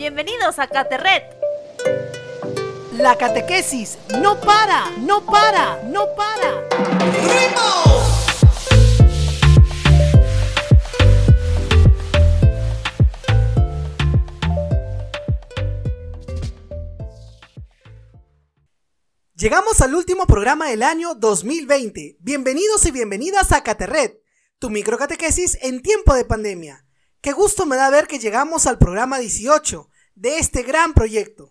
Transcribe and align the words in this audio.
Bienvenidos 0.00 0.58
a 0.58 0.66
Caterret. 0.66 1.24
La 2.92 3.18
catequesis 3.18 3.98
no 4.22 4.40
para, 4.40 4.88
no 4.92 5.26
para, 5.26 5.82
no 5.82 6.06
para. 6.16 6.66
Llegamos 19.34 19.82
al 19.82 19.94
último 19.94 20.24
programa 20.26 20.70
del 20.70 20.82
año 20.82 21.14
2020. 21.14 22.16
Bienvenidos 22.20 22.86
y 22.86 22.90
bienvenidas 22.90 23.52
a 23.52 23.62
Caterret, 23.62 24.18
tu 24.58 24.70
microcatequesis 24.70 25.58
en 25.60 25.82
tiempo 25.82 26.14
de 26.14 26.24
pandemia. 26.24 26.86
Qué 27.20 27.32
gusto 27.32 27.66
me 27.66 27.76
da 27.76 27.90
ver 27.90 28.06
que 28.06 28.18
llegamos 28.18 28.66
al 28.66 28.78
programa 28.78 29.18
18 29.18 29.89
de 30.20 30.38
este 30.38 30.62
gran 30.62 30.92
proyecto. 30.92 31.50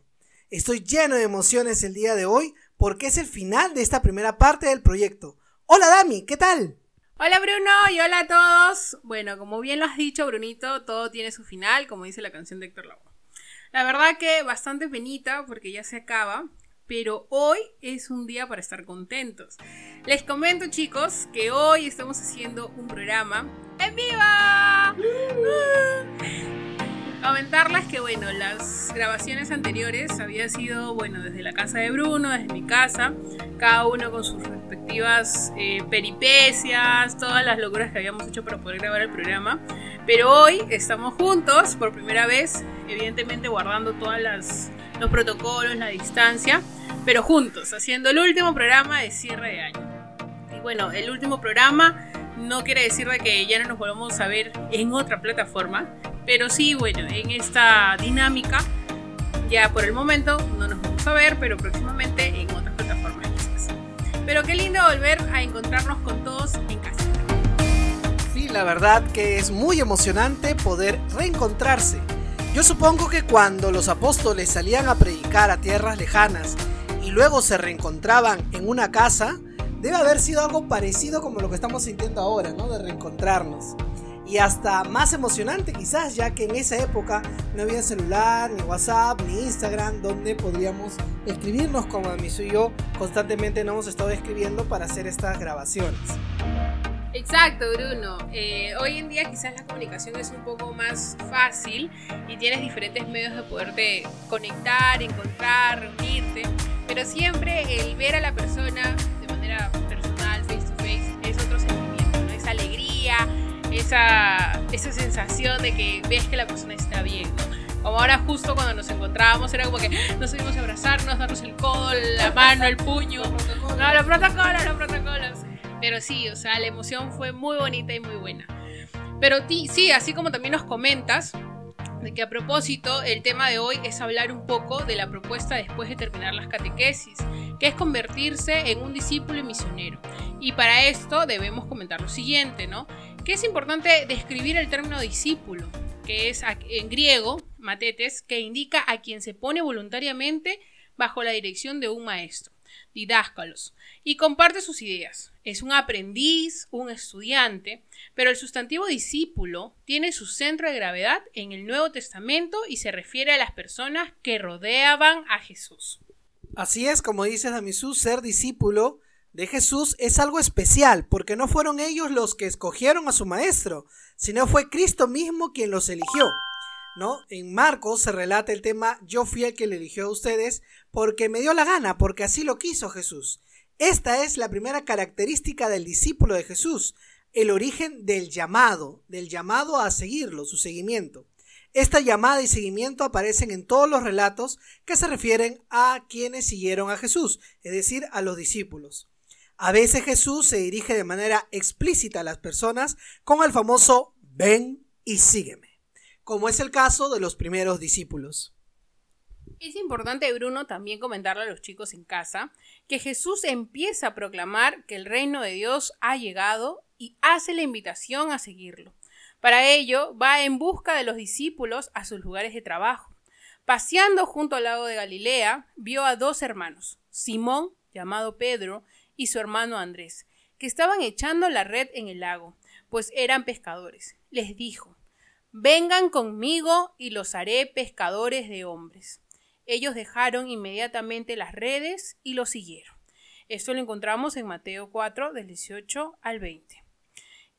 Estoy 0.52 0.82
lleno 0.82 1.16
de 1.16 1.24
emociones 1.24 1.84
el 1.84 1.96
día 1.96 2.14
de 2.14 2.26
hoy 2.26 2.54
porque 2.78 3.08
es 3.08 3.18
el 3.18 3.26
final 3.26 3.74
de 3.74 3.82
esta 3.82 4.04
primera 4.04 4.38
parte 4.38 4.68
del 4.68 4.84
proyecto. 4.84 5.38
Hola 5.66 5.88
Dami, 5.88 6.24
¿qué 6.26 6.38
tal? 6.38 6.78
Hola 7.18 7.40
Bruno 7.40 7.72
y 7.92 8.00
hola 8.00 8.20
a 8.20 8.28
todos. 8.28 9.00
Bueno, 9.02 9.40
como 9.40 9.60
bien 9.60 9.80
lo 9.80 9.86
has 9.86 9.98
dicho 9.98 10.28
Brunito, 10.28 10.86
todo 10.86 11.10
tiene 11.10 11.32
su 11.32 11.44
final, 11.44 11.88
como 11.88 12.04
dice 12.04 12.22
la 12.22 12.32
canción 12.32 12.60
de 12.60 12.68
Héctor 12.68 12.86
Lavoe. 12.86 13.12
La 13.72 13.84
verdad 13.86 14.20
que 14.20 14.44
bastante 14.44 14.88
penita 14.88 15.48
porque 15.48 15.72
ya 15.72 15.84
se 15.84 15.96
acaba, 15.96 16.48
pero 16.86 17.26
hoy 17.32 17.58
es 17.82 18.12
un 18.12 18.28
día 18.28 18.48
para 18.48 18.62
estar 18.62 18.86
contentos. 18.86 19.58
Les 20.06 20.22
comento 20.22 20.70
chicos 20.70 21.28
que 21.34 21.50
hoy 21.50 21.88
estamos 21.88 22.20
haciendo 22.20 22.68
un 22.78 22.88
programa 22.88 23.52
en 23.80 23.96
vivo. 23.96 24.20
Comentarles 27.24 27.86
que 27.86 28.00
bueno, 28.00 28.32
las 28.32 28.92
grabaciones 28.94 29.52
anteriores 29.52 30.20
había 30.20 30.48
sido 30.50 30.96
bueno 30.96 31.22
desde 31.22 31.44
la 31.44 31.54
casa 31.54 31.80
de 31.80 31.92
Bruno, 31.92 32.30
desde 32.30 32.54
mi 32.54 32.66
casa, 32.66 33.14
cada 33.58 33.86
uno 33.88 34.10
con 34.10 34.24
sus 34.24 34.42
respectivas 34.42 35.52
eh, 35.58 35.84
peripecias, 35.90 37.18
todas 37.18 37.46
las 37.46 37.60
locuras 37.60 37.92
que 37.92 38.00
habíamos 38.00 38.28
hecho 38.28 38.44
para 38.44 38.58
poder 38.58 38.80
grabar 38.80 39.02
el 39.02 39.10
programa. 39.10 39.60
Pero 40.06 40.32
hoy 40.32 40.62
estamos 40.70 41.14
juntos 41.16 41.76
por 41.76 41.92
primera 41.92 42.26
vez, 42.26 42.64
evidentemente 42.88 43.48
guardando 43.48 43.94
todas 43.94 44.22
las 44.22 44.72
los 45.00 45.10
protocolos, 45.10 45.76
la 45.76 45.88
distancia, 45.88 46.62
pero 47.06 47.24
juntos, 47.24 47.74
haciendo 47.74 48.10
el 48.10 48.20
último 48.20 48.54
programa 48.54 49.02
de 49.02 49.12
cierre 49.12 49.54
de 49.54 49.62
año. 49.62 49.80
Y 50.56 50.60
bueno, 50.60 50.92
el 50.92 51.10
último 51.10 51.40
programa 51.40 52.10
no 52.38 52.64
quiere 52.64 52.84
decir 52.84 53.08
de 53.08 53.20
que 53.20 53.46
ya 53.46 53.60
no 53.60 53.70
nos 53.70 53.78
volvamos 53.78 54.20
a 54.20 54.28
ver 54.28 54.52
en 54.72 54.94
otra 54.94 55.22
plataforma, 55.22 55.88
pero 56.30 56.48
sí, 56.48 56.76
bueno, 56.76 57.00
en 57.10 57.32
esta 57.32 57.98
dinámica, 58.00 58.60
ya 59.50 59.74
por 59.74 59.84
el 59.84 59.94
momento 59.94 60.38
no 60.60 60.68
nos 60.68 60.80
vamos 60.80 61.08
a 61.08 61.14
ver, 61.14 61.40
pero 61.40 61.58
próximamente 61.58 62.28
en 62.28 62.56
otras 62.56 62.76
plataformas 62.76 63.32
quizás. 63.32 63.74
Pero 64.28 64.44
qué 64.44 64.54
lindo 64.54 64.80
volver 64.88 65.20
a 65.34 65.42
encontrarnos 65.42 65.98
con 66.04 66.24
todos 66.24 66.54
en 66.54 66.78
casa. 66.78 67.04
Sí, 68.32 68.48
la 68.48 68.64
verdad 68.64 69.02
que 69.12 69.40
es 69.40 69.50
muy 69.50 69.80
emocionante 69.80 70.54
poder 70.54 71.00
reencontrarse 71.16 72.00
yo 72.54 72.64
supongo 72.64 73.10
que 73.10 73.24
cuando 73.24 73.72
los 73.72 73.90
apóstoles 73.90 74.50
salían 74.50 74.88
a 74.88 74.96
predicar 74.96 75.50
a 75.50 75.62
tierras 75.62 75.98
lejanas 75.98 76.56
y 77.04 77.10
luego 77.10 77.42
se 77.42 77.58
reencontraban 77.58 78.48
en 78.54 78.68
una 78.68 78.92
casa, 78.92 79.40
debe 79.82 79.96
haber 79.96 80.20
sido 80.20 80.44
algo 80.44 80.68
parecido 80.68 81.22
como 81.22 81.40
lo 81.40 81.50
que 81.50 81.56
estamos 81.56 81.84
sintiendo 81.84 82.22
ahora, 82.22 82.52
¿no? 82.52 82.68
De 82.68 82.80
reencontrarnos. 82.80 83.76
Y 84.30 84.38
hasta 84.38 84.84
más 84.84 85.14
emocionante 85.14 85.74
quizás, 85.74 86.16
ya 86.16 86.30
que 86.36 86.44
en 86.44 86.56
esa 86.56 86.78
época 86.78 87.24
no 87.56 87.64
había 87.64 87.82
celular, 87.82 88.52
ni 88.52 88.62
WhatsApp, 88.62 89.20
ni 89.26 89.40
Instagram, 89.40 90.04
donde 90.04 90.36
podríamos 90.36 90.94
escribirnos 91.26 91.88
como 91.88 92.10
a 92.10 92.16
mí 92.16 92.28
y 92.28 92.52
yo 92.52 92.72
constantemente 93.00 93.64
nos 93.64 93.74
hemos 93.74 93.88
estado 93.88 94.12
escribiendo 94.12 94.66
para 94.66 94.86
hacer 94.86 95.08
estas 95.08 95.40
grabaciones. 95.40 96.00
Exacto, 97.14 97.66
Bruno. 97.74 98.20
Eh, 98.32 98.74
hoy 98.80 99.00
en 99.00 99.10
día 99.10 99.28
quizás 99.32 99.56
la 99.56 99.64
comunicación 99.64 100.16
es 100.20 100.30
un 100.30 100.44
poco 100.44 100.74
más 100.74 101.18
fácil 101.32 101.90
y 102.28 102.38
tienes 102.38 102.62
diferentes 102.62 103.08
medios 103.08 103.36
de 103.36 103.42
poderte 103.44 104.04
conectar, 104.30 105.02
encontrar, 105.02 105.80
reunirte, 105.80 106.44
pero 106.88 107.04
siempre 107.04 107.64
el 107.80 107.96
ver 107.96 108.16
a 108.16 108.22
la 108.22 108.34
persona 108.34 108.96
de 109.22 109.28
manera 109.28 109.72
personal, 109.90 110.09
esa, 113.72 114.60
esa 114.72 114.92
sensación 114.92 115.62
de 115.62 115.74
que 115.74 116.02
ves 116.10 116.26
que 116.28 116.38
la 116.38 116.48
persona 116.48 116.74
está 116.74 117.02
bien, 117.02 117.30
¿no? 117.36 117.60
Como 117.84 117.98
ahora 117.98 118.20
justo 118.20 118.56
cuando 118.56 118.74
nos 118.74 118.90
encontrábamos 118.90 119.54
era 119.54 119.66
como 119.66 119.78
que 119.78 119.90
nos 120.20 120.32
subimos 120.32 120.56
a 120.58 120.60
abrazarnos, 120.60 121.18
darnos 121.18 121.42
el 121.42 121.56
codo, 121.56 121.94
la 122.18 122.32
mano, 122.32 122.66
el 122.66 122.76
puño. 122.76 123.24
No, 123.24 123.94
los 123.94 124.04
protocolos, 124.04 124.66
los 124.66 124.76
protocolos. 124.76 125.40
Pero 125.80 126.02
sí, 126.02 126.28
o 126.28 126.36
sea, 126.36 126.60
la 126.60 126.68
emoción 126.68 127.14
fue 127.14 127.32
muy 127.32 127.58
bonita 127.58 127.94
y 127.94 128.02
muy 128.02 128.16
buena. 128.18 128.46
Pero 129.22 129.38
sí, 129.48 129.92
así 129.92 130.14
como 130.14 130.30
también 130.30 130.52
nos 130.52 130.64
comentas, 130.64 131.34
de 132.02 132.14
que 132.14 132.22
a 132.22 132.30
propósito, 132.30 133.02
el 133.04 133.22
tema 133.22 133.50
de 133.50 133.60
hoy 133.60 133.78
es 133.84 134.00
hablar 134.02 134.32
un 134.32 134.46
poco 134.46 134.84
de 134.84 134.96
la 134.96 135.10
propuesta 135.10 135.56
después 135.56 135.90
de 135.90 135.96
terminar 135.96 136.34
las 136.34 136.48
catequesis, 136.48 137.18
que 137.60 137.68
es 137.68 137.76
convertirse 137.76 138.72
en 138.72 138.82
un 138.82 138.94
discípulo 138.94 139.40
y 139.40 139.44
misionero. 139.44 140.00
Y 140.40 140.54
para 140.54 140.84
esto 140.86 141.26
debemos 141.26 141.66
comentar 141.66 142.00
lo 142.00 142.08
siguiente, 142.08 142.68
¿no? 142.68 142.88
Que 143.26 143.34
es 143.34 143.44
importante 143.44 144.06
describir 144.08 144.58
el 144.58 144.70
término 144.70 145.00
discípulo, 145.00 145.70
que 146.06 146.30
es 146.30 146.42
en 146.70 146.90
griego, 146.90 147.42
matetes, 147.58 148.22
que 148.22 148.40
indica 148.40 148.84
a 148.88 149.02
quien 149.02 149.22
se 149.22 149.34
pone 149.34 149.62
voluntariamente 149.62 150.60
bajo 150.98 151.24
la 151.24 151.32
dirección 151.32 151.80
de 151.80 151.90
un 151.90 152.06
maestro, 152.06 152.54
didáscalos, 152.94 153.76
y 154.04 154.18
comparte 154.18 154.62
sus 154.62 154.82
ideas. 154.82 155.32
Es 155.44 155.62
un 155.62 155.72
aprendiz, 155.72 156.68
un 156.72 156.90
estudiante, 156.90 157.84
pero 158.16 158.30
el 158.30 158.36
sustantivo 158.36 158.88
discípulo 158.88 159.76
tiene 159.86 160.12
su 160.12 160.26
centro 160.26 160.70
de 160.70 160.76
gravedad 160.76 161.22
en 161.34 161.52
el 161.52 161.66
Nuevo 161.66 161.92
Testamento 161.92 162.58
y 162.68 162.78
se 162.78 162.92
refiere 162.92 163.34
a 163.34 163.38
las 163.38 163.52
personas 163.52 164.12
que 164.24 164.40
rodeaban 164.40 165.24
a 165.30 165.40
Jesús. 165.40 166.00
Así 166.56 166.88
es, 166.88 167.02
como 167.02 167.26
dice 167.26 167.52
Damisú, 167.52 167.94
ser 167.94 168.22
discípulo 168.22 169.00
de 169.34 169.48
Jesús 169.48 169.96
es 170.00 170.20
algo 170.20 170.40
especial, 170.40 171.08
porque 171.08 171.36
no 171.36 171.48
fueron 171.48 171.80
ellos 171.80 172.12
los 172.12 172.36
que 172.36 172.46
escogieron 172.46 173.08
a 173.08 173.12
su 173.12 173.26
maestro, 173.26 173.86
sino 174.16 174.48
fue 174.48 174.70
Cristo 174.70 175.08
mismo 175.08 175.54
quien 175.54 175.72
los 175.72 175.90
eligió. 175.90 176.30
¿No? 176.98 177.20
En 177.30 177.54
Marcos 177.54 178.02
se 178.02 178.12
relata 178.12 178.52
el 178.52 178.62
tema 178.62 179.00
yo 179.06 179.26
fui 179.26 179.46
el 179.46 179.54
que 179.54 179.68
le 179.68 179.78
eligió 179.78 180.08
a 180.08 180.12
ustedes 180.12 180.64
porque 180.92 181.30
me 181.30 181.40
dio 181.40 181.54
la 181.54 181.64
gana, 181.64 181.98
porque 181.98 182.24
así 182.24 182.44
lo 182.44 182.58
quiso 182.58 182.90
Jesús. 182.90 183.40
Esta 183.78 184.24
es 184.24 184.38
la 184.38 184.50
primera 184.50 184.84
característica 184.84 185.70
del 185.70 185.86
discípulo 185.86 186.36
de 186.36 186.44
Jesús, 186.44 186.96
el 187.32 187.52
origen 187.52 188.06
del 188.06 188.30
llamado, 188.30 189.04
del 189.08 189.30
llamado 189.30 189.78
a 189.78 189.92
seguirlo, 189.92 190.44
su 190.44 190.58
seguimiento. 190.58 191.26
Esta 191.74 192.00
llamada 192.00 192.42
y 192.42 192.48
seguimiento 192.48 193.04
aparecen 193.04 193.52
en 193.52 193.66
todos 193.66 193.88
los 193.88 194.04
relatos 194.04 194.58
que 194.86 194.98
se 194.98 195.08
refieren 195.08 195.62
a 195.70 196.06
quienes 196.10 196.48
siguieron 196.48 196.90
a 196.90 196.98
Jesús, 196.98 197.40
es 197.62 197.72
decir, 197.72 198.06
a 198.12 198.22
los 198.22 198.36
discípulos. 198.36 199.09
A 199.62 199.74
veces 199.74 200.06
Jesús 200.06 200.46
se 200.46 200.56
dirige 200.56 200.94
de 200.94 201.04
manera 201.04 201.50
explícita 201.52 202.22
a 202.22 202.24
las 202.24 202.38
personas 202.38 202.96
con 203.26 203.44
el 203.44 203.52
famoso 203.52 204.16
ven 204.22 204.88
y 205.04 205.18
sígueme, 205.18 205.82
como 206.24 206.48
es 206.48 206.62
el 206.62 206.72
caso 206.72 207.10
de 207.10 207.20
los 207.20 207.36
primeros 207.36 207.78
discípulos. 207.78 208.56
Es 209.60 209.76
importante, 209.76 210.32
Bruno, 210.32 210.66
también 210.66 211.02
comentarle 211.02 211.44
a 211.44 211.48
los 211.48 211.62
chicos 211.62 211.94
en 211.94 212.06
casa 212.06 212.54
que 212.88 213.00
Jesús 213.00 213.44
empieza 213.44 214.08
a 214.08 214.16
proclamar 214.16 214.86
que 214.86 214.96
el 214.96 215.04
reino 215.04 215.42
de 215.42 215.52
Dios 215.52 215.92
ha 216.00 216.16
llegado 216.16 216.86
y 216.98 217.18
hace 217.22 217.54
la 217.54 217.62
invitación 217.62 218.32
a 218.32 218.40
seguirlo. 218.40 218.94
Para 219.42 219.70
ello, 219.70 220.18
va 220.18 220.42
en 220.42 220.58
busca 220.58 220.96
de 220.96 221.04
los 221.04 221.18
discípulos 221.18 221.92
a 221.94 222.06
sus 222.06 222.22
lugares 222.22 222.54
de 222.54 222.62
trabajo. 222.62 223.14
Paseando 223.66 224.26
junto 224.26 224.56
al 224.56 224.64
lago 224.64 224.86
de 224.86 224.96
Galilea, 224.96 225.68
vio 225.76 226.06
a 226.06 226.16
dos 226.16 226.42
hermanos, 226.44 226.98
Simón, 227.10 227.74
llamado 227.94 228.38
Pedro, 228.38 228.86
y 229.20 229.28
su 229.28 229.38
hermano 229.38 229.78
Andrés, 229.78 230.26
que 230.58 230.66
estaban 230.66 231.02
echando 231.02 231.50
la 231.50 231.66
red 231.66 231.90
en 231.94 232.08
el 232.08 232.22
lago, 232.22 232.56
pues 232.88 233.12
eran 233.14 233.44
pescadores. 233.44 234.16
Les 234.32 234.56
dijo, 234.56 234.96
Vengan 235.52 236.10
conmigo 236.10 236.96
y 236.98 237.10
los 237.10 237.36
haré 237.36 237.66
pescadores 237.66 238.48
de 238.48 238.64
hombres. 238.64 239.22
Ellos 239.66 239.94
dejaron 239.94 240.48
inmediatamente 240.48 241.36
las 241.36 241.52
redes 241.52 242.18
y 242.24 242.34
lo 242.34 242.46
siguieron. 242.46 242.96
Esto 243.50 243.74
lo 243.74 243.82
encontramos 243.82 244.38
en 244.38 244.48
Mateo 244.48 244.90
4, 244.90 245.34
del 245.34 245.48
18 245.48 246.18
al 246.22 246.40
20. 246.40 246.82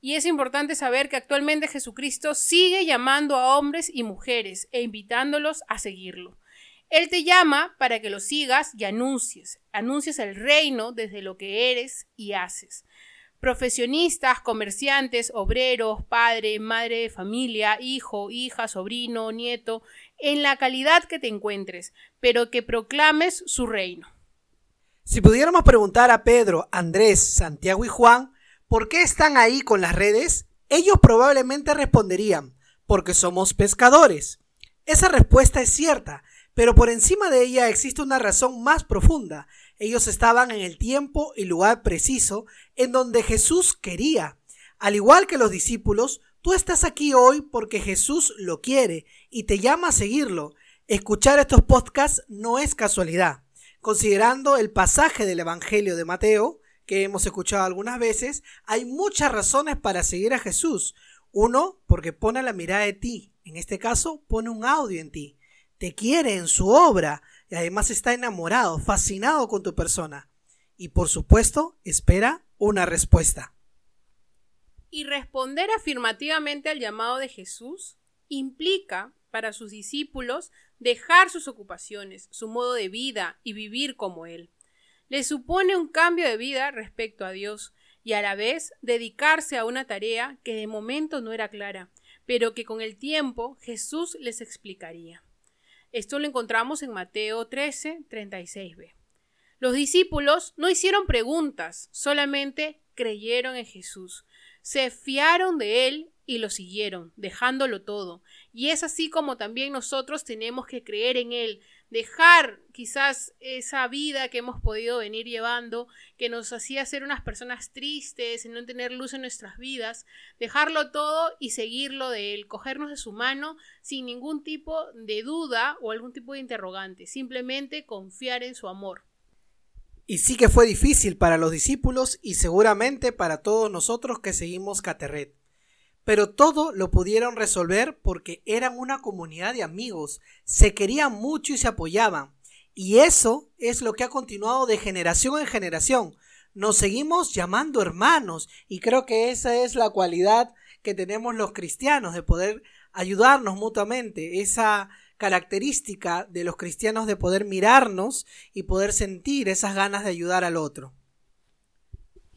Y 0.00 0.14
es 0.14 0.24
importante 0.24 0.74
saber 0.74 1.10
que 1.10 1.16
actualmente 1.16 1.68
Jesucristo 1.68 2.34
sigue 2.34 2.86
llamando 2.86 3.36
a 3.36 3.58
hombres 3.58 3.90
y 3.92 4.02
mujeres 4.02 4.66
e 4.72 4.80
invitándolos 4.80 5.62
a 5.68 5.78
seguirlo. 5.78 6.38
Él 6.90 7.08
te 7.08 7.22
llama 7.22 7.76
para 7.78 8.00
que 8.00 8.10
lo 8.10 8.18
sigas 8.18 8.72
y 8.76 8.84
anuncies. 8.84 9.60
Anuncies 9.72 10.18
el 10.18 10.34
reino 10.34 10.90
desde 10.90 11.22
lo 11.22 11.36
que 11.36 11.70
eres 11.70 12.08
y 12.16 12.32
haces. 12.32 12.84
Profesionistas, 13.38 14.40
comerciantes, 14.40 15.30
obreros, 15.32 16.04
padre, 16.04 16.58
madre 16.58 17.02
de 17.02 17.10
familia, 17.10 17.78
hijo, 17.80 18.30
hija, 18.30 18.68
sobrino, 18.68 19.30
nieto, 19.30 19.82
en 20.18 20.42
la 20.42 20.56
calidad 20.56 21.04
que 21.04 21.20
te 21.20 21.28
encuentres, 21.28 21.94
pero 22.18 22.50
que 22.50 22.62
proclames 22.62 23.44
su 23.46 23.66
reino. 23.66 24.08
Si 25.04 25.20
pudiéramos 25.20 25.62
preguntar 25.62 26.10
a 26.10 26.22
Pedro, 26.24 26.68
Andrés, 26.70 27.34
Santiago 27.34 27.84
y 27.84 27.88
Juan, 27.88 28.32
¿por 28.68 28.88
qué 28.88 29.02
están 29.02 29.36
ahí 29.36 29.62
con 29.62 29.80
las 29.80 29.94
redes? 29.94 30.46
Ellos 30.68 30.98
probablemente 31.00 31.72
responderían, 31.72 32.54
porque 32.84 33.14
somos 33.14 33.54
pescadores. 33.54 34.40
Esa 34.86 35.08
respuesta 35.08 35.62
es 35.62 35.70
cierta, 35.70 36.22
pero 36.60 36.74
por 36.74 36.90
encima 36.90 37.30
de 37.30 37.42
ella 37.42 37.70
existe 37.70 38.02
una 38.02 38.18
razón 38.18 38.62
más 38.62 38.84
profunda. 38.84 39.48
Ellos 39.78 40.06
estaban 40.08 40.50
en 40.50 40.60
el 40.60 40.76
tiempo 40.76 41.32
y 41.34 41.46
lugar 41.46 41.82
preciso 41.82 42.44
en 42.76 42.92
donde 42.92 43.22
Jesús 43.22 43.72
quería. 43.72 44.36
Al 44.78 44.94
igual 44.94 45.26
que 45.26 45.38
los 45.38 45.50
discípulos, 45.50 46.20
tú 46.42 46.52
estás 46.52 46.84
aquí 46.84 47.14
hoy 47.14 47.40
porque 47.40 47.80
Jesús 47.80 48.34
lo 48.36 48.60
quiere 48.60 49.06
y 49.30 49.44
te 49.44 49.58
llama 49.58 49.88
a 49.88 49.92
seguirlo. 49.92 50.52
Escuchar 50.86 51.38
estos 51.38 51.62
podcasts 51.62 52.24
no 52.28 52.58
es 52.58 52.74
casualidad. 52.74 53.42
Considerando 53.80 54.58
el 54.58 54.70
pasaje 54.70 55.24
del 55.24 55.40
Evangelio 55.40 55.96
de 55.96 56.04
Mateo, 56.04 56.60
que 56.84 57.04
hemos 57.04 57.24
escuchado 57.24 57.64
algunas 57.64 57.98
veces, 57.98 58.42
hay 58.64 58.84
muchas 58.84 59.32
razones 59.32 59.78
para 59.78 60.02
seguir 60.02 60.34
a 60.34 60.38
Jesús. 60.38 60.94
Uno, 61.32 61.80
porque 61.86 62.12
pone 62.12 62.42
la 62.42 62.52
mirada 62.52 62.84
de 62.84 62.92
ti. 62.92 63.32
En 63.44 63.56
este 63.56 63.78
caso, 63.78 64.22
pone 64.28 64.50
un 64.50 64.66
audio 64.66 65.00
en 65.00 65.10
ti. 65.10 65.39
Te 65.80 65.94
quiere 65.94 66.34
en 66.34 66.46
su 66.46 66.68
obra 66.68 67.22
y 67.48 67.54
además 67.54 67.90
está 67.90 68.12
enamorado, 68.12 68.78
fascinado 68.78 69.48
con 69.48 69.62
tu 69.62 69.74
persona. 69.74 70.28
Y 70.76 70.88
por 70.88 71.08
supuesto, 71.08 71.78
espera 71.84 72.44
una 72.58 72.84
respuesta. 72.84 73.54
Y 74.90 75.04
responder 75.04 75.70
afirmativamente 75.70 76.68
al 76.68 76.80
llamado 76.80 77.16
de 77.16 77.30
Jesús 77.30 77.96
implica 78.28 79.14
para 79.30 79.54
sus 79.54 79.70
discípulos 79.70 80.50
dejar 80.80 81.30
sus 81.30 81.48
ocupaciones, 81.48 82.28
su 82.30 82.46
modo 82.46 82.74
de 82.74 82.90
vida 82.90 83.40
y 83.42 83.54
vivir 83.54 83.96
como 83.96 84.26
Él. 84.26 84.50
Le 85.08 85.24
supone 85.24 85.76
un 85.76 85.88
cambio 85.88 86.28
de 86.28 86.36
vida 86.36 86.70
respecto 86.72 87.24
a 87.24 87.30
Dios 87.30 87.72
y 88.04 88.12
a 88.12 88.20
la 88.20 88.34
vez 88.34 88.74
dedicarse 88.82 89.56
a 89.56 89.64
una 89.64 89.86
tarea 89.86 90.38
que 90.44 90.54
de 90.54 90.66
momento 90.66 91.22
no 91.22 91.32
era 91.32 91.48
clara, 91.48 91.88
pero 92.26 92.52
que 92.52 92.66
con 92.66 92.82
el 92.82 92.98
tiempo 92.98 93.56
Jesús 93.62 94.18
les 94.20 94.42
explicaría. 94.42 95.24
Esto 95.92 96.18
lo 96.18 96.26
encontramos 96.26 96.82
en 96.82 96.92
Mateo 96.92 97.48
13, 97.48 98.04
36b. 98.08 98.94
Los 99.58 99.74
discípulos 99.74 100.54
no 100.56 100.70
hicieron 100.70 101.06
preguntas, 101.06 101.88
solamente 101.90 102.80
creyeron 102.94 103.56
en 103.56 103.66
Jesús, 103.66 104.24
se 104.62 104.90
fiaron 104.90 105.58
de 105.58 105.88
Él 105.88 106.10
y 106.26 106.38
lo 106.38 106.48
siguieron, 106.48 107.12
dejándolo 107.16 107.82
todo. 107.82 108.22
Y 108.52 108.68
es 108.68 108.84
así 108.84 109.10
como 109.10 109.36
también 109.36 109.72
nosotros 109.72 110.24
tenemos 110.24 110.66
que 110.66 110.84
creer 110.84 111.16
en 111.16 111.32
Él, 111.32 111.60
dejar 111.90 112.60
quizás 112.72 113.34
esa 113.40 113.86
vida 113.88 114.28
que 114.28 114.38
hemos 114.38 114.60
podido 114.60 114.98
venir 114.98 115.26
llevando, 115.26 115.88
que 116.16 116.28
nos 116.28 116.52
hacía 116.52 116.86
ser 116.86 117.02
unas 117.02 117.20
personas 117.20 117.72
tristes, 117.72 118.46
no 118.46 118.64
tener 118.64 118.92
luz 118.92 119.12
en 119.12 119.20
nuestras 119.20 119.58
vidas, 119.58 120.06
dejarlo 120.38 120.90
todo 120.90 121.32
y 121.40 121.50
seguirlo 121.50 122.10
de 122.10 122.34
Él, 122.34 122.46
cogernos 122.46 122.90
de 122.90 122.96
su 122.96 123.12
mano 123.12 123.56
sin 123.82 124.06
ningún 124.06 124.42
tipo 124.42 124.76
de 124.94 125.22
duda 125.22 125.76
o 125.82 125.90
algún 125.90 126.12
tipo 126.12 126.32
de 126.32 126.40
interrogante, 126.40 127.06
simplemente 127.06 127.84
confiar 127.84 128.42
en 128.42 128.54
su 128.54 128.68
amor. 128.68 129.04
Y 130.06 130.18
sí 130.18 130.36
que 130.36 130.48
fue 130.48 130.66
difícil 130.66 131.16
para 131.16 131.38
los 131.38 131.52
discípulos 131.52 132.18
y 132.22 132.34
seguramente 132.34 133.12
para 133.12 133.42
todos 133.42 133.70
nosotros 133.70 134.18
que 134.20 134.32
seguimos 134.32 134.82
Caterret 134.82 135.39
pero 136.04 136.30
todo 136.30 136.72
lo 136.72 136.90
pudieron 136.90 137.36
resolver 137.36 137.98
porque 138.02 138.42
eran 138.46 138.78
una 138.78 139.00
comunidad 139.00 139.54
de 139.54 139.62
amigos, 139.62 140.20
se 140.44 140.74
querían 140.74 141.12
mucho 141.12 141.52
y 141.52 141.58
se 141.58 141.68
apoyaban. 141.68 142.34
Y 142.74 142.98
eso 142.98 143.50
es 143.58 143.82
lo 143.82 143.92
que 143.92 144.04
ha 144.04 144.08
continuado 144.08 144.66
de 144.66 144.78
generación 144.78 145.40
en 145.40 145.46
generación. 145.46 146.16
Nos 146.54 146.76
seguimos 146.76 147.32
llamando 147.34 147.82
hermanos 147.82 148.48
y 148.68 148.80
creo 148.80 149.06
que 149.06 149.30
esa 149.30 149.56
es 149.56 149.74
la 149.74 149.90
cualidad 149.90 150.52
que 150.82 150.94
tenemos 150.94 151.34
los 151.34 151.52
cristianos 151.52 152.14
de 152.14 152.22
poder 152.22 152.62
ayudarnos 152.92 153.56
mutuamente, 153.56 154.40
esa 154.40 154.88
característica 155.16 156.26
de 156.30 156.44
los 156.44 156.56
cristianos 156.56 157.06
de 157.06 157.16
poder 157.16 157.44
mirarnos 157.44 158.26
y 158.54 158.62
poder 158.62 158.92
sentir 158.92 159.48
esas 159.48 159.74
ganas 159.74 160.02
de 160.02 160.10
ayudar 160.10 160.44
al 160.44 160.56
otro. 160.56 160.94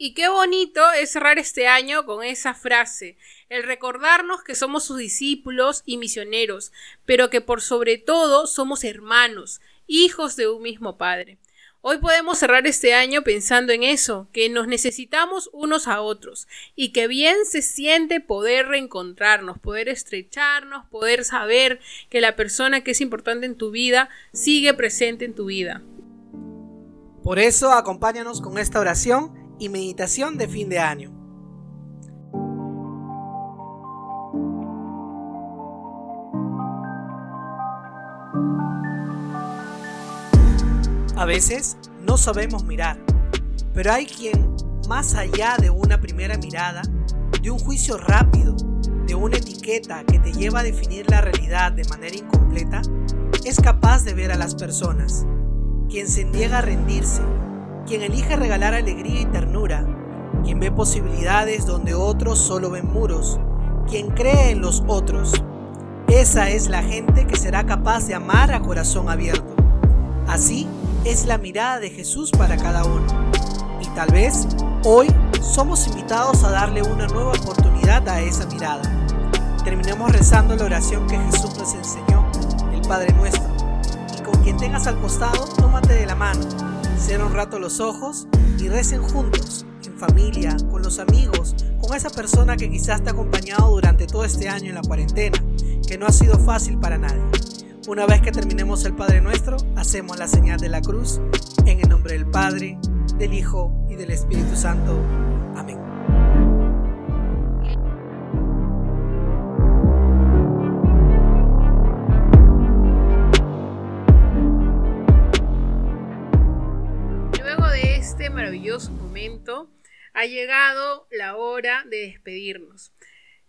Y 0.05 0.13
qué 0.13 0.27
bonito 0.27 0.81
es 0.91 1.11
cerrar 1.11 1.39
este 1.39 1.69
año 1.69 2.05
con 2.05 2.25
esa 2.25 2.53
frase, 2.53 3.15
el 3.47 3.63
recordarnos 3.63 4.43
que 4.43 4.53
somos 4.53 4.83
sus 4.83 4.97
discípulos 4.97 5.81
y 5.85 5.95
misioneros, 5.95 6.73
pero 7.05 7.29
que 7.29 7.39
por 7.39 7.61
sobre 7.61 7.97
todo 7.97 8.45
somos 8.45 8.83
hermanos, 8.83 9.61
hijos 9.87 10.35
de 10.35 10.49
un 10.49 10.61
mismo 10.61 10.97
Padre. 10.97 11.37
Hoy 11.79 11.99
podemos 11.99 12.37
cerrar 12.37 12.67
este 12.67 12.93
año 12.93 13.21
pensando 13.21 13.71
en 13.71 13.83
eso, 13.83 14.27
que 14.33 14.49
nos 14.49 14.67
necesitamos 14.67 15.49
unos 15.53 15.87
a 15.87 16.01
otros 16.01 16.49
y 16.75 16.91
que 16.91 17.07
bien 17.07 17.37
se 17.45 17.61
siente 17.61 18.19
poder 18.19 18.67
reencontrarnos, 18.67 19.57
poder 19.57 19.87
estrecharnos, 19.87 20.85
poder 20.87 21.23
saber 21.23 21.79
que 22.09 22.19
la 22.19 22.35
persona 22.35 22.83
que 22.83 22.91
es 22.91 22.99
importante 22.99 23.45
en 23.45 23.55
tu 23.55 23.71
vida 23.71 24.09
sigue 24.33 24.73
presente 24.73 25.23
en 25.23 25.33
tu 25.33 25.45
vida. 25.45 25.81
Por 27.23 27.39
eso 27.39 27.71
acompáñanos 27.71 28.41
con 28.41 28.57
esta 28.57 28.81
oración 28.81 29.42
y 29.59 29.69
meditación 29.69 30.37
de 30.37 30.47
fin 30.47 30.69
de 30.69 30.79
año. 30.79 31.11
A 41.15 41.25
veces 41.25 41.77
no 42.01 42.17
sabemos 42.17 42.65
mirar, 42.65 42.97
pero 43.73 43.93
hay 43.93 44.05
quien, 44.05 44.55
más 44.89 45.15
allá 45.15 45.55
de 45.57 45.69
una 45.69 46.01
primera 46.01 46.37
mirada, 46.37 46.81
de 47.41 47.49
un 47.49 47.59
juicio 47.59 47.97
rápido, 47.97 48.55
de 49.07 49.15
una 49.15 49.37
etiqueta 49.37 50.03
que 50.03 50.19
te 50.19 50.33
lleva 50.33 50.61
a 50.61 50.63
definir 50.63 51.09
la 51.09 51.21
realidad 51.21 51.71
de 51.71 51.85
manera 51.85 52.15
incompleta, 52.15 52.81
es 53.45 53.59
capaz 53.61 54.03
de 54.03 54.13
ver 54.13 54.31
a 54.31 54.37
las 54.37 54.55
personas. 54.55 55.25
Quien 55.89 56.07
se 56.07 56.25
niega 56.25 56.57
a 56.57 56.61
rendirse 56.61 57.21
quien 57.85 58.01
elige 58.01 58.35
regalar 58.35 58.73
alegría 58.73 59.21
y 59.21 59.25
ternura, 59.25 59.85
quien 60.43 60.59
ve 60.59 60.71
posibilidades 60.71 61.65
donde 61.65 61.93
otros 61.93 62.39
solo 62.39 62.69
ven 62.69 62.91
muros, 62.91 63.39
quien 63.87 64.09
cree 64.09 64.51
en 64.51 64.61
los 64.61 64.83
otros. 64.87 65.33
Esa 66.07 66.49
es 66.49 66.69
la 66.69 66.83
gente 66.83 67.25
que 67.25 67.35
será 67.35 67.65
capaz 67.65 68.07
de 68.07 68.15
amar 68.15 68.53
a 68.53 68.61
corazón 68.61 69.09
abierto. 69.09 69.55
Así 70.27 70.67
es 71.03 71.25
la 71.25 71.37
mirada 71.37 71.79
de 71.79 71.89
Jesús 71.89 72.31
para 72.31 72.55
cada 72.55 72.85
uno. 72.85 73.05
Y 73.81 73.87
tal 73.95 74.11
vez 74.11 74.47
hoy 74.85 75.07
somos 75.41 75.87
invitados 75.87 76.43
a 76.43 76.51
darle 76.51 76.83
una 76.83 77.07
nueva 77.07 77.31
oportunidad 77.31 78.07
a 78.07 78.21
esa 78.21 78.45
mirada. 78.47 78.83
Terminemos 79.63 80.11
rezando 80.11 80.55
la 80.55 80.65
oración 80.65 81.07
que 81.07 81.17
Jesús 81.17 81.57
nos 81.57 81.73
enseñó, 81.73 82.25
el 82.71 82.81
Padre 82.81 83.13
nuestro. 83.13 83.43
Y 84.17 84.21
con 84.21 84.41
quien 84.43 84.57
tengas 84.57 84.87
al 84.87 84.99
costado, 84.99 85.45
tómate 85.57 85.93
de 85.93 86.05
la 86.05 86.15
mano 86.15 86.41
Cierra 87.03 87.25
un 87.25 87.33
rato 87.33 87.59
los 87.59 87.81
ojos 87.81 88.29
y 88.57 88.69
recen 88.69 89.03
juntos, 89.03 89.65
en 89.85 89.99
familia, 89.99 90.55
con 90.71 90.81
los 90.81 90.99
amigos, 90.99 91.53
con 91.81 91.97
esa 91.97 92.09
persona 92.09 92.55
que 92.55 92.71
quizás 92.71 93.03
te 93.03 93.09
ha 93.09 93.11
acompañado 93.11 93.71
durante 93.71 94.07
todo 94.07 94.23
este 94.23 94.47
año 94.47 94.69
en 94.69 94.75
la 94.75 94.81
cuarentena, 94.81 95.37
que 95.85 95.97
no 95.97 96.05
ha 96.05 96.13
sido 96.13 96.39
fácil 96.39 96.79
para 96.79 96.97
nadie. 96.97 97.21
Una 97.89 98.05
vez 98.05 98.21
que 98.21 98.31
terminemos 98.31 98.85
el 98.85 98.95
Padre 98.95 99.19
Nuestro, 99.19 99.57
hacemos 99.75 100.17
la 100.17 100.29
señal 100.29 100.61
de 100.61 100.69
la 100.69 100.79
cruz 100.79 101.19
en 101.65 101.81
el 101.81 101.89
nombre 101.89 102.13
del 102.13 102.25
Padre, 102.25 102.79
del 103.17 103.33
Hijo 103.33 103.85
y 103.89 103.95
del 103.95 104.11
Espíritu 104.11 104.55
Santo. 104.55 104.97
Amén. 105.57 105.92
Momento, 118.79 119.71
ha 120.13 120.25
llegado 120.25 121.07
la 121.11 121.35
hora 121.35 121.83
de 121.87 122.07
despedirnos. 122.07 122.93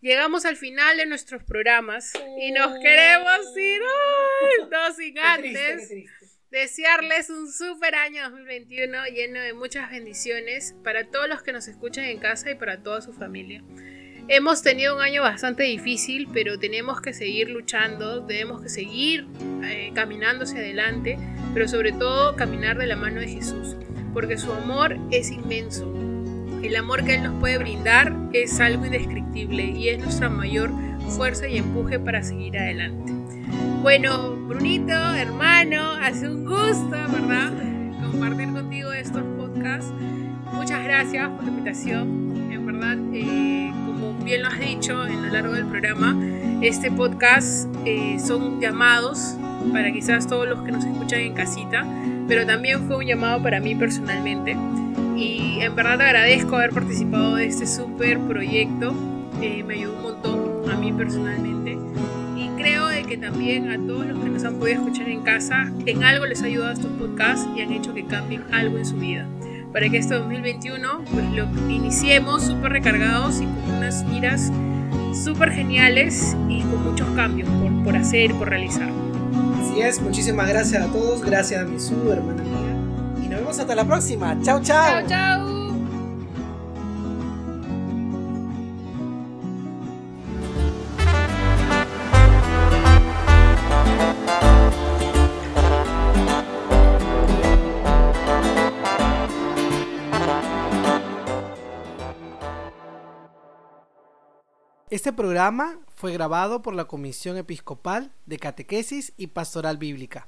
Llegamos 0.01 0.45
al 0.45 0.57
final 0.57 0.99
de 0.99 1.07
nuestros 1.07 1.43
programas 1.45 2.13
y 2.39 2.53
nos 2.53 2.79
queremos 2.79 3.57
ir, 3.57 3.81
no 4.71 4.93
sin 4.95 5.19
antes 5.19 5.91
desearles 6.51 7.31
un 7.31 7.51
super 7.51 7.95
año 7.95 8.23
2021 8.25 9.07
lleno 9.07 9.41
de 9.41 9.55
muchas 9.55 9.91
bendiciones 9.91 10.75
para 10.85 11.11
todos 11.11 11.29
los 11.29 11.43
que 11.43 11.53
nos 11.53 11.67
escuchan 11.69 12.05
en 12.05 12.19
casa 12.19 12.51
y 12.51 12.55
para 12.55 12.83
toda 12.83 13.01
su 13.01 13.13
familia. 13.13 13.65
Hemos 14.29 14.63
tenido 14.63 14.95
un 14.95 15.03
año 15.03 15.23
bastante 15.23 15.65
difícil, 15.65 16.29
pero 16.33 16.59
tenemos 16.59 17.01
que 17.01 17.13
seguir 17.13 17.51
luchando, 17.51 18.25
tenemos 18.27 18.63
que 18.63 18.69
seguir 18.69 19.27
eh, 19.65 19.91
caminando 19.95 20.45
hacia 20.45 20.59
adelante, 20.59 21.19
pero 21.55 21.67
sobre 21.67 21.93
todo 21.93 22.37
caminar 22.37 22.79
de 22.79 22.87
la 22.87 22.97
mano 22.97 23.21
de 23.21 23.29
Jesús 23.29 23.77
porque 24.15 24.39
su 24.39 24.53
amor 24.53 24.97
es 25.11 25.31
inmenso. 25.31 25.93
El 26.63 26.77
amor 26.77 27.05
que 27.05 27.17
Él 27.17 27.25
nos 27.25 27.39
puede 27.41 27.59
brindar 27.59 28.17
es 28.33 28.59
algo 28.61 28.87
indescriptible 28.87 29.65
y 29.65 29.91
es 29.91 29.99
nuestra 29.99 30.31
mayor 30.31 30.71
fuerza 31.11 31.47
y 31.47 31.59
empuje 31.59 31.99
para 31.99 32.23
seguir 32.23 32.57
adelante. 32.57 33.13
Bueno, 33.83 34.35
Brunito, 34.49 34.95
hermano, 35.15 35.93
hace 36.01 36.27
un 36.29 36.47
gusto, 36.47 36.91
¿verdad? 36.91 37.53
Compartir 38.11 38.51
contigo 38.51 38.93
estos 38.93 39.23
podcasts. 39.37 39.93
Muchas 40.55 40.83
gracias 40.85 41.29
por 41.29 41.45
la 41.45 41.51
invitación. 41.51 42.51
En 42.51 42.65
verdad, 42.65 42.97
eh, 43.13 43.71
como 43.85 44.15
bien 44.25 44.43
lo 44.43 44.49
has 44.49 44.59
dicho 44.59 45.07
en 45.07 45.23
lo 45.23 45.29
largo 45.29 45.53
del 45.53 45.67
programa, 45.67 46.17
este 46.63 46.91
podcast 46.91 47.69
eh, 47.85 48.17
son 48.19 48.61
llamados 48.61 49.37
para 49.73 49.93
quizás 49.93 50.27
todos 50.27 50.49
los 50.49 50.63
que 50.63 50.73
nos 50.73 50.85
escuchan 50.85 51.21
en 51.21 51.35
casita, 51.35 51.85
pero 52.27 52.47
también 52.47 52.87
fue 52.87 52.97
un 52.97 53.07
llamado 53.07 53.43
para 53.43 53.61
mí 53.61 53.75
personalmente. 53.75 54.57
Y 55.17 55.61
en 55.61 55.75
verdad 55.75 56.01
agradezco 56.01 56.57
haber 56.57 56.71
participado 56.71 57.37
de 57.37 57.47
este 57.47 57.67
súper 57.67 58.19
proyecto. 58.19 58.95
Eh, 59.41 59.63
me 59.63 59.75
ayudó 59.75 59.97
un 59.97 60.03
montón 60.03 60.71
a 60.71 60.77
mí 60.77 60.93
personalmente. 60.93 61.79
Y 62.37 62.49
creo 62.57 62.89
de 62.89 63.05
que 63.05 63.17
también 63.17 63.71
a 63.71 63.77
todos 63.77 64.07
los 64.07 64.19
que 64.19 64.31
nos 64.31 64.45
han 64.45 64.55
podido 64.55 64.81
escuchar 64.81 65.09
en 65.09 65.23
casa, 65.23 65.73
en 65.87 66.03
algo 66.03 66.27
les 66.27 66.43
ha 66.43 66.47
ayudado 66.47 66.73
estos 66.73 66.91
podcasts 66.93 67.47
y 67.57 67.61
han 67.61 67.73
hecho 67.73 67.95
que 67.95 68.05
cambien 68.05 68.45
algo 68.53 68.79
en 68.79 68.87
su 68.87 68.97
vida. 68.97 69.27
Para 69.73 69.89
que 69.89 69.99
este 69.99 70.15
2021 70.15 71.05
pues 71.13 71.31
lo 71.33 71.49
iniciemos 71.69 72.45
súper 72.45 72.73
recargados 72.73 73.41
y 73.41 73.45
con 73.45 73.77
unas 73.77 74.05
miras 74.05 74.53
súper 75.13 75.53
geniales 75.53 76.37
y 76.49 76.61
con 76.63 76.91
muchos 76.91 77.09
cambios 77.15 77.49
por, 77.49 77.85
por 77.85 77.97
hacer 77.97 78.33
por 78.35 78.49
realizar. 78.49 79.04
Así 79.75 79.83
es, 79.83 80.01
muchísimas 80.01 80.49
gracias 80.49 80.85
a 80.85 80.87
todos, 80.87 81.21
gracias 81.21 81.61
a 81.61 81.65
mi 81.65 81.81
su 81.81 82.13
hermana 82.13 82.45
mía. 82.45 83.25
Y 83.25 83.29
nos 83.29 83.41
vemos 83.41 83.59
hasta 83.59 83.75
la 83.75 83.85
próxima. 83.85 84.41
Chao, 84.41 84.63
chao. 84.63 85.01
Chao, 85.01 85.09
chao. 85.09 85.55
Este 104.89 105.13
programa 105.13 105.81
fue 106.05 106.13
grabado 106.13 106.61
por 106.61 106.75
la 106.75 106.85
Comisión 106.85 107.39
Episcopal 107.39 108.13
de 108.27 108.39
Catequesis 108.39 109.15
y 109.17 109.29
Pastoral 109.29 109.79
Bíblica. 109.79 110.23